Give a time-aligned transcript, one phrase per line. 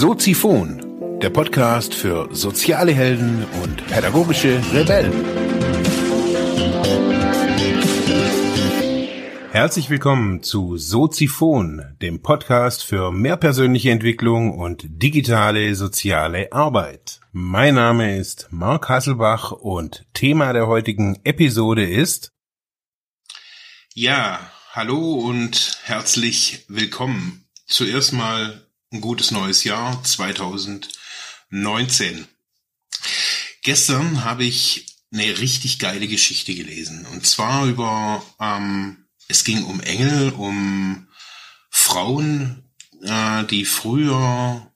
[0.00, 5.12] Soziphon, der Podcast für soziale Helden und pädagogische Rebellen.
[9.52, 17.20] Herzlich willkommen zu Soziphon, dem Podcast für mehr persönliche Entwicklung und digitale soziale Arbeit.
[17.32, 22.32] Mein Name ist Marc Hasselbach und Thema der heutigen Episode ist
[23.92, 24.40] Ja,
[24.72, 27.44] hallo und herzlich willkommen.
[27.66, 32.26] Zuerst mal ein gutes neues Jahr 2019.
[33.62, 37.06] Gestern habe ich eine richtig geile Geschichte gelesen.
[37.06, 41.08] Und zwar über, ähm, es ging um Engel, um
[41.70, 42.64] Frauen,
[43.02, 44.72] äh, die früher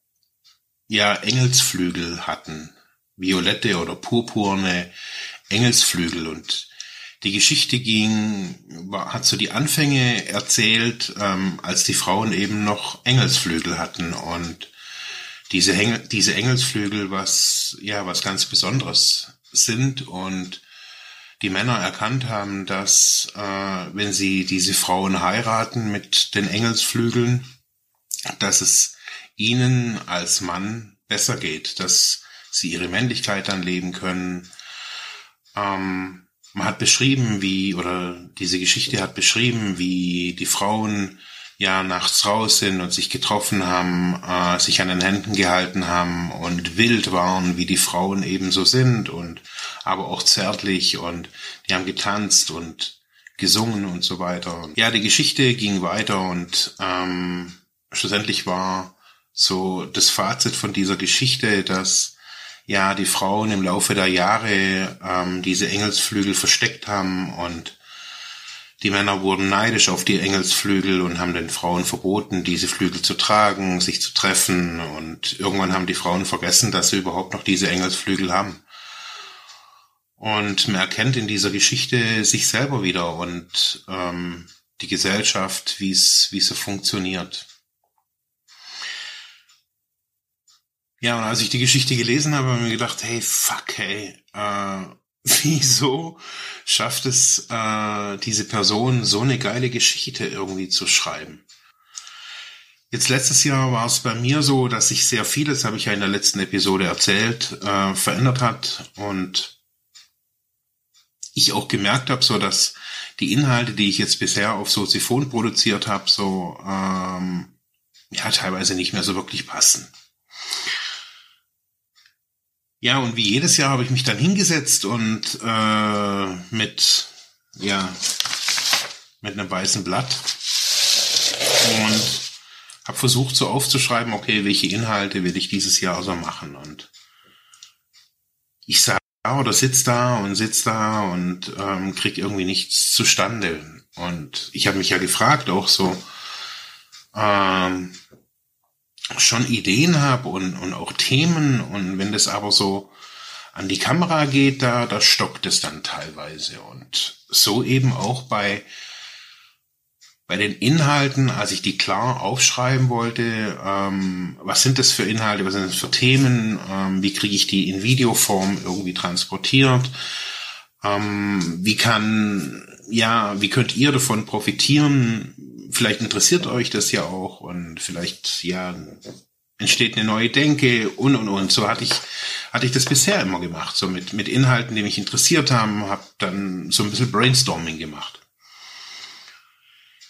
[0.87, 2.71] ja Engelsflügel hatten.
[3.17, 4.93] Violette oder purpurne
[5.49, 6.29] Engelsflügel.
[6.29, 6.69] Und
[7.25, 8.55] die Geschichte ging,
[8.93, 14.13] hat so die Anfänge erzählt, ähm, als die Frauen eben noch Engelsflügel hatten.
[14.13, 14.71] Und
[15.53, 20.61] diese, Engel, diese Engelsflügel was, ja, was ganz Besonderes sind und
[21.43, 27.45] die Männer erkannt haben, dass äh, wenn sie diese Frauen heiraten mit den Engelsflügeln,
[28.39, 28.97] dass es
[29.37, 34.51] ihnen als Mann besser geht, dass sie ihre Männlichkeit dann leben können,
[35.57, 41.19] ähm, man hat beschrieben, wie, oder diese Geschichte hat beschrieben, wie die Frauen
[41.59, 46.31] ja nachts raus sind und sich getroffen haben, äh, sich an den Händen gehalten haben
[46.33, 49.41] und wild waren, wie die Frauen eben so sind und
[49.85, 51.29] aber auch zärtlich und
[51.69, 53.01] die haben getanzt und
[53.37, 54.69] gesungen und so weiter.
[54.77, 57.53] Ja, die Geschichte ging weiter und ähm,
[57.93, 58.97] schlussendlich war
[59.33, 62.14] so das Fazit von dieser Geschichte, dass
[62.67, 67.77] ja die Frauen im Laufe der Jahre ähm, diese Engelsflügel versteckt haben und
[68.83, 73.15] die Männer wurden neidisch auf die Engelsflügel und haben den Frauen verboten, diese Flügel zu
[73.15, 74.79] tragen, sich zu treffen.
[74.79, 78.63] Und irgendwann haben die Frauen vergessen, dass sie überhaupt noch diese Engelsflügel haben.
[80.17, 84.49] Und man erkennt in dieser Geschichte sich selber wieder und ähm,
[84.83, 87.47] die Gesellschaft, wie es wie es so funktioniert.
[91.05, 94.17] Ja, und als ich die Geschichte gelesen habe, habe ich mir gedacht, hey, fuck, hey,
[94.33, 94.85] äh,
[95.43, 96.19] wieso
[96.65, 101.45] schafft es äh, diese Person, so eine geile Geschichte irgendwie zu schreiben?
[102.91, 105.93] Jetzt letztes Jahr war es bei mir so, dass sich sehr vieles, habe ich ja
[105.93, 109.61] in der letzten Episode erzählt, äh, verändert hat und
[111.35, 112.77] ich auch gemerkt habe, so dass
[113.21, 117.59] die Inhalte, die ich jetzt bisher auf Soziphon produziert habe, so ähm,
[118.11, 119.87] ja teilweise nicht mehr so wirklich passen.
[122.85, 127.09] Ja, und wie jedes Jahr habe ich mich dann hingesetzt und äh, mit,
[127.57, 127.89] ja,
[129.23, 130.15] mit einem weißen Blatt
[131.79, 132.03] und
[132.87, 136.57] habe versucht so aufzuschreiben, okay, welche Inhalte will ich dieses Jahr so machen.
[136.57, 136.91] Und
[138.67, 138.99] ich sah
[139.39, 143.83] oder sitz da und sitz da und ähm, krieg irgendwie nichts zustande.
[143.95, 145.97] Und ich habe mich ja gefragt, auch so,
[147.17, 147.95] ähm,
[149.19, 151.61] schon Ideen habe und, und auch Themen.
[151.61, 152.91] Und wenn das aber so
[153.53, 156.61] an die Kamera geht, da, da stockt es dann teilweise.
[156.61, 158.63] Und so eben auch bei
[160.27, 165.45] bei den Inhalten, als ich die klar aufschreiben wollte, ähm, was sind das für Inhalte,
[165.45, 169.91] was sind das für Themen, ähm, wie kriege ich die in Videoform irgendwie transportiert,
[170.83, 175.35] ähm, wie kann, ja, wie könnt ihr davon profitieren,
[175.75, 178.75] vielleicht interessiert euch das ja auch und vielleicht, ja,
[179.59, 181.53] entsteht eine neue Denke und und und.
[181.53, 181.93] So hatte ich,
[182.53, 183.77] hatte ich das bisher immer gemacht.
[183.77, 188.21] So mit, mit Inhalten, die mich interessiert haben, habe dann so ein bisschen Brainstorming gemacht.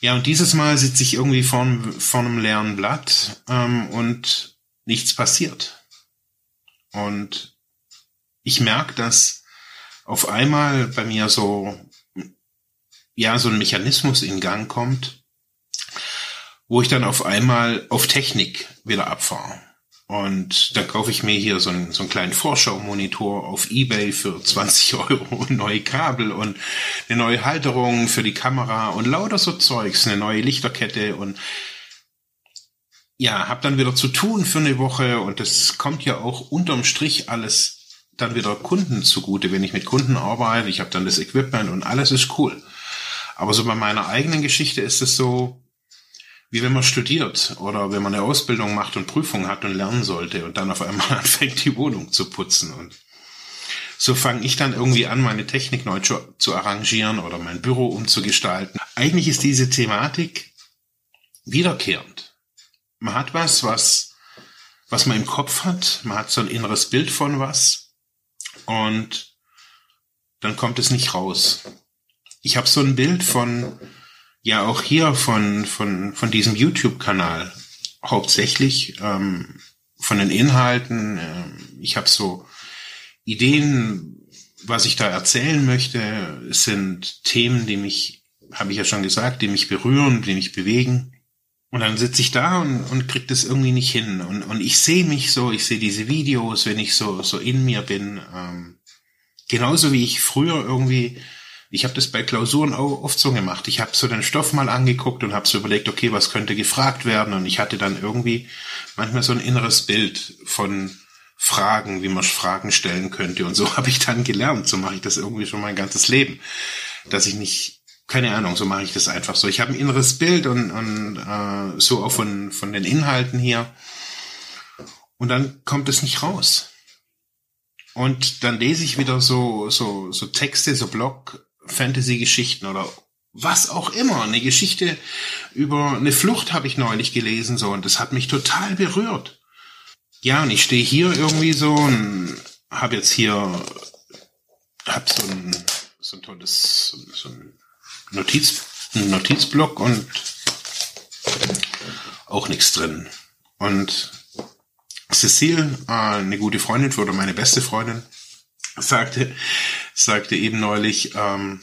[0.00, 1.66] Ja, und dieses Mal sitze ich irgendwie vor,
[1.98, 5.82] vor einem leeren Blatt ähm, und nichts passiert.
[6.92, 7.56] Und
[8.42, 9.44] ich merke, dass
[10.04, 11.80] auf einmal bei mir so,
[13.14, 15.23] ja, so ein Mechanismus in Gang kommt,
[16.74, 19.60] wo ich dann auf einmal auf Technik wieder abfahre.
[20.08, 24.42] Und da kaufe ich mir hier so einen, so einen kleinen Vorschau-Monitor auf Ebay für
[24.42, 26.56] 20 Euro und neue Kabel und
[27.08, 31.38] eine neue Halterung für die Kamera und lauter so Zeugs, eine neue Lichterkette und
[33.18, 36.82] ja, hab dann wieder zu tun für eine Woche und das kommt ja auch unterm
[36.82, 40.68] Strich alles dann wieder Kunden zugute, wenn ich mit Kunden arbeite.
[40.70, 42.60] Ich habe dann das Equipment und alles ist cool.
[43.36, 45.63] Aber so bei meiner eigenen Geschichte ist es so,
[46.50, 50.04] wie wenn man studiert oder wenn man eine Ausbildung macht und Prüfungen hat und lernen
[50.04, 52.72] sollte und dann auf einmal anfängt, die Wohnung zu putzen.
[52.72, 52.96] Und
[53.98, 57.88] so fange ich dann irgendwie an, meine Technik neu zu, zu arrangieren oder mein Büro
[57.88, 58.80] umzugestalten.
[58.94, 60.52] Eigentlich ist diese Thematik
[61.44, 62.34] wiederkehrend.
[62.98, 64.14] Man hat was, was
[64.94, 66.00] was man im Kopf hat.
[66.04, 67.94] Man hat so ein inneres Bild von was
[68.66, 69.34] und
[70.40, 71.62] dann kommt es nicht raus.
[72.42, 73.78] Ich habe so ein Bild von,
[74.44, 77.52] ja auch hier von, von, von diesem YouTube-Kanal.
[78.04, 79.56] Hauptsächlich ähm,
[79.98, 81.18] von den Inhalten.
[81.18, 81.44] Äh,
[81.80, 82.46] ich habe so
[83.24, 84.28] Ideen,
[84.64, 85.98] was ich da erzählen möchte.
[86.48, 90.52] Es sind Themen, die mich, habe ich ja schon gesagt, die mich berühren, die mich
[90.52, 91.12] bewegen.
[91.70, 94.20] Und dann sitze ich da und, und krieg das irgendwie nicht hin.
[94.20, 97.64] Und, und ich sehe mich so, ich sehe diese Videos, wenn ich so, so in
[97.64, 98.20] mir bin.
[98.32, 98.78] Ähm,
[99.48, 101.18] genauso wie ich früher irgendwie,
[101.70, 103.68] ich habe das bei Klausuren auch oft so gemacht.
[103.68, 107.04] Ich habe so den Stoff mal angeguckt und habe so überlegt, okay, was könnte gefragt
[107.04, 107.34] werden?
[107.34, 108.48] Und ich hatte dann irgendwie
[108.96, 110.96] manchmal so ein inneres Bild von
[111.36, 113.44] Fragen, wie man Fragen stellen könnte.
[113.44, 114.68] Und so habe ich dann gelernt.
[114.68, 116.40] So mache ich das irgendwie schon mein ganzes Leben.
[117.10, 119.48] Dass ich nicht keine Ahnung, so mache ich das einfach so.
[119.48, 123.72] Ich habe ein inneres Bild und, und äh, so auch von, von den Inhalten hier.
[125.16, 126.70] Und dann kommt es nicht raus.
[127.94, 130.88] Und dann lese ich wieder so, so, so Texte, so
[131.64, 132.90] Blog-Fantasy-Geschichten oder
[133.32, 134.22] was auch immer.
[134.22, 134.96] Eine Geschichte
[135.52, 139.40] über eine Flucht habe ich neulich gelesen, so, und das hat mich total berührt.
[140.20, 142.40] Ja, und ich stehe hier irgendwie so und
[142.70, 143.34] habe jetzt hier,
[144.86, 145.64] hab so ein,
[146.00, 147.58] so ein tolles, so, so ein
[148.10, 148.62] Notiz,
[148.94, 150.06] ein Notizblock und
[152.26, 153.08] auch nichts drin.
[153.58, 154.12] Und
[155.12, 158.02] Cecile, äh, eine gute Freundin oder meine beste Freundin,
[158.76, 159.34] sagte,
[159.94, 161.60] sagte eben neulich, ähm,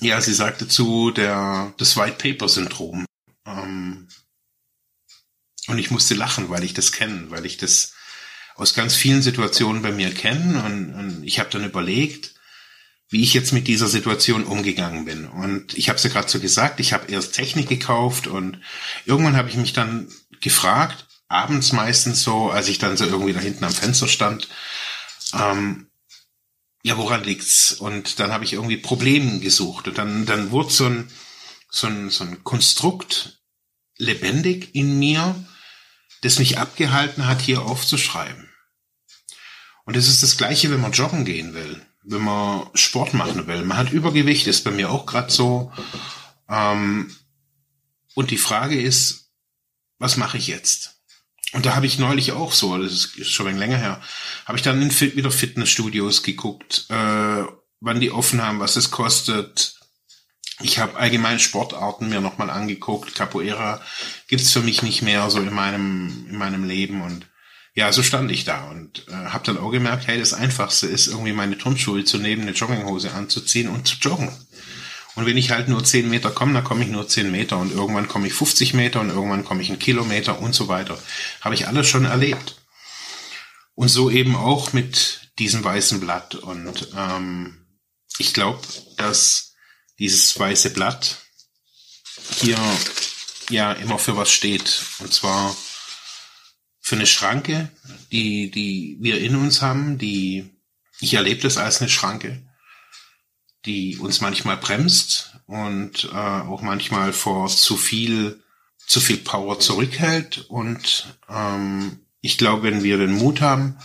[0.00, 3.04] ja, sie sagte zu der, das White Paper Syndrom.
[3.46, 4.08] Ähm,
[5.68, 7.92] und ich musste lachen, weil ich das kenne, weil ich das
[8.54, 12.34] aus ganz vielen Situationen bei mir kenne und, und ich habe dann überlegt,
[13.08, 15.26] wie ich jetzt mit dieser Situation umgegangen bin.
[15.26, 18.60] Und ich habe es ja gerade so gesagt, ich habe erst Technik gekauft und
[19.04, 20.08] irgendwann habe ich mich dann
[20.40, 24.48] gefragt, abends meistens so, als ich dann so irgendwie da hinten am Fenster stand,
[25.34, 25.88] ähm,
[26.86, 27.72] ja, woran liegt's?
[27.72, 31.10] Und dann habe ich irgendwie Probleme gesucht und dann, dann wurde so ein,
[31.70, 33.40] so ein, so ein Konstrukt
[33.96, 35.34] lebendig in mir,
[36.22, 38.48] das mich abgehalten hat, hier aufzuschreiben.
[39.84, 43.64] Und es ist das Gleiche, wenn man joggen gehen will wenn man Sport machen will.
[43.64, 45.72] Man hat Übergewicht, ist bei mir auch gerade so.
[46.48, 47.14] Ähm,
[48.14, 49.32] und die Frage ist,
[49.98, 50.95] was mache ich jetzt?
[51.56, 54.02] Und da habe ich neulich auch so, das ist schon ein länger her,
[54.44, 57.44] habe ich dann in wieder Fitnessstudios geguckt, äh,
[57.80, 59.80] wann die offen haben, was es kostet.
[60.60, 63.14] Ich habe allgemein Sportarten mir nochmal angeguckt.
[63.14, 63.80] Capoeira
[64.28, 67.26] gibt's für mich nicht mehr so in meinem in meinem Leben und
[67.72, 71.06] ja, so stand ich da und äh, habe dann auch gemerkt, hey, das Einfachste ist
[71.06, 74.30] irgendwie meine Turnschuhe zu nehmen, eine Jogginghose anzuziehen und zu joggen.
[75.16, 77.72] Und wenn ich halt nur 10 Meter komme, dann komme ich nur 10 Meter und
[77.72, 81.02] irgendwann komme ich 50 Meter und irgendwann komme ich einen Kilometer und so weiter.
[81.40, 82.56] Habe ich alles schon erlebt.
[83.74, 86.34] Und so eben auch mit diesem weißen Blatt.
[86.34, 87.66] Und ähm,
[88.18, 88.60] ich glaube,
[88.98, 89.54] dass
[89.98, 91.16] dieses weiße Blatt
[92.38, 92.58] hier
[93.48, 94.82] ja immer für was steht.
[94.98, 95.56] Und zwar
[96.80, 97.70] für eine Schranke,
[98.12, 100.50] die, die wir in uns haben, die,
[101.00, 102.45] ich erlebe das als eine Schranke,
[103.66, 108.42] die uns manchmal bremst und äh, auch manchmal vor zu viel,
[108.86, 110.46] zu viel Power zurückhält.
[110.48, 113.76] Und ähm, ich glaube, wenn wir den Mut haben,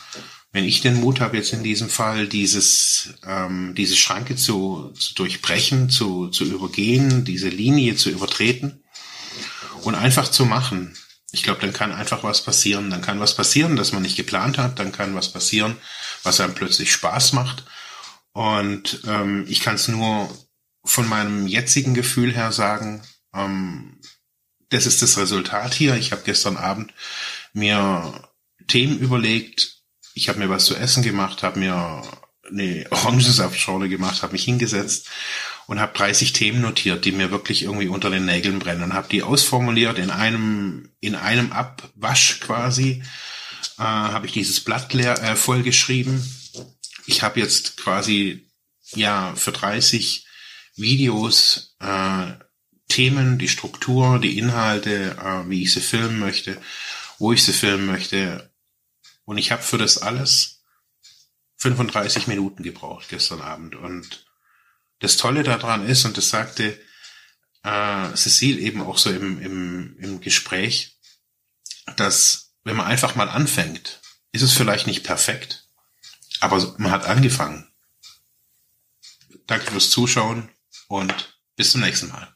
[0.53, 5.15] wenn ich den Mut habe, jetzt in diesem Fall dieses, ähm, diese Schranke zu, zu
[5.15, 8.83] durchbrechen, zu, zu übergehen, diese Linie zu übertreten
[9.83, 10.95] und einfach zu machen,
[11.31, 12.89] ich glaube, dann kann einfach was passieren.
[12.89, 14.79] Dann kann was passieren, das man nicht geplant hat.
[14.79, 15.77] Dann kann was passieren,
[16.23, 17.63] was einem plötzlich Spaß macht.
[18.33, 20.29] Und ähm, ich kann es nur
[20.83, 23.01] von meinem jetzigen Gefühl her sagen,
[23.33, 23.99] ähm,
[24.69, 25.95] das ist das Resultat hier.
[25.95, 26.93] Ich habe gestern Abend
[27.53, 28.29] mir
[28.67, 29.81] Themen überlegt.
[30.13, 32.03] Ich habe mir was zu essen gemacht, habe mir
[32.49, 35.09] eine Orangensaftschorle gemacht, habe mich hingesetzt
[35.67, 39.07] und habe 30 Themen notiert, die mir wirklich irgendwie unter den Nägeln brennen und habe
[39.09, 43.03] die ausformuliert in einem in einem Abwasch quasi
[43.77, 46.23] äh, habe ich dieses Blatt leer, äh, vollgeschrieben.
[47.21, 48.49] Ich habe jetzt quasi
[48.95, 50.25] ja für 30
[50.75, 52.31] Videos äh,
[52.87, 56.59] Themen, die Struktur, die Inhalte, äh, wie ich sie filmen möchte,
[57.19, 58.51] wo ich sie filmen möchte.
[59.23, 60.63] Und ich habe für das alles
[61.57, 63.75] 35 Minuten gebraucht gestern Abend.
[63.75, 64.25] Und
[64.97, 66.75] das Tolle daran ist, und das sagte
[67.61, 70.97] äh, Cecile eben auch so im, im, im Gespräch,
[71.97, 74.01] dass wenn man einfach mal anfängt,
[74.31, 75.60] ist es vielleicht nicht perfekt,
[76.41, 77.71] aber man hat angefangen.
[79.47, 80.49] Danke fürs Zuschauen
[80.87, 82.35] und bis zum nächsten Mal.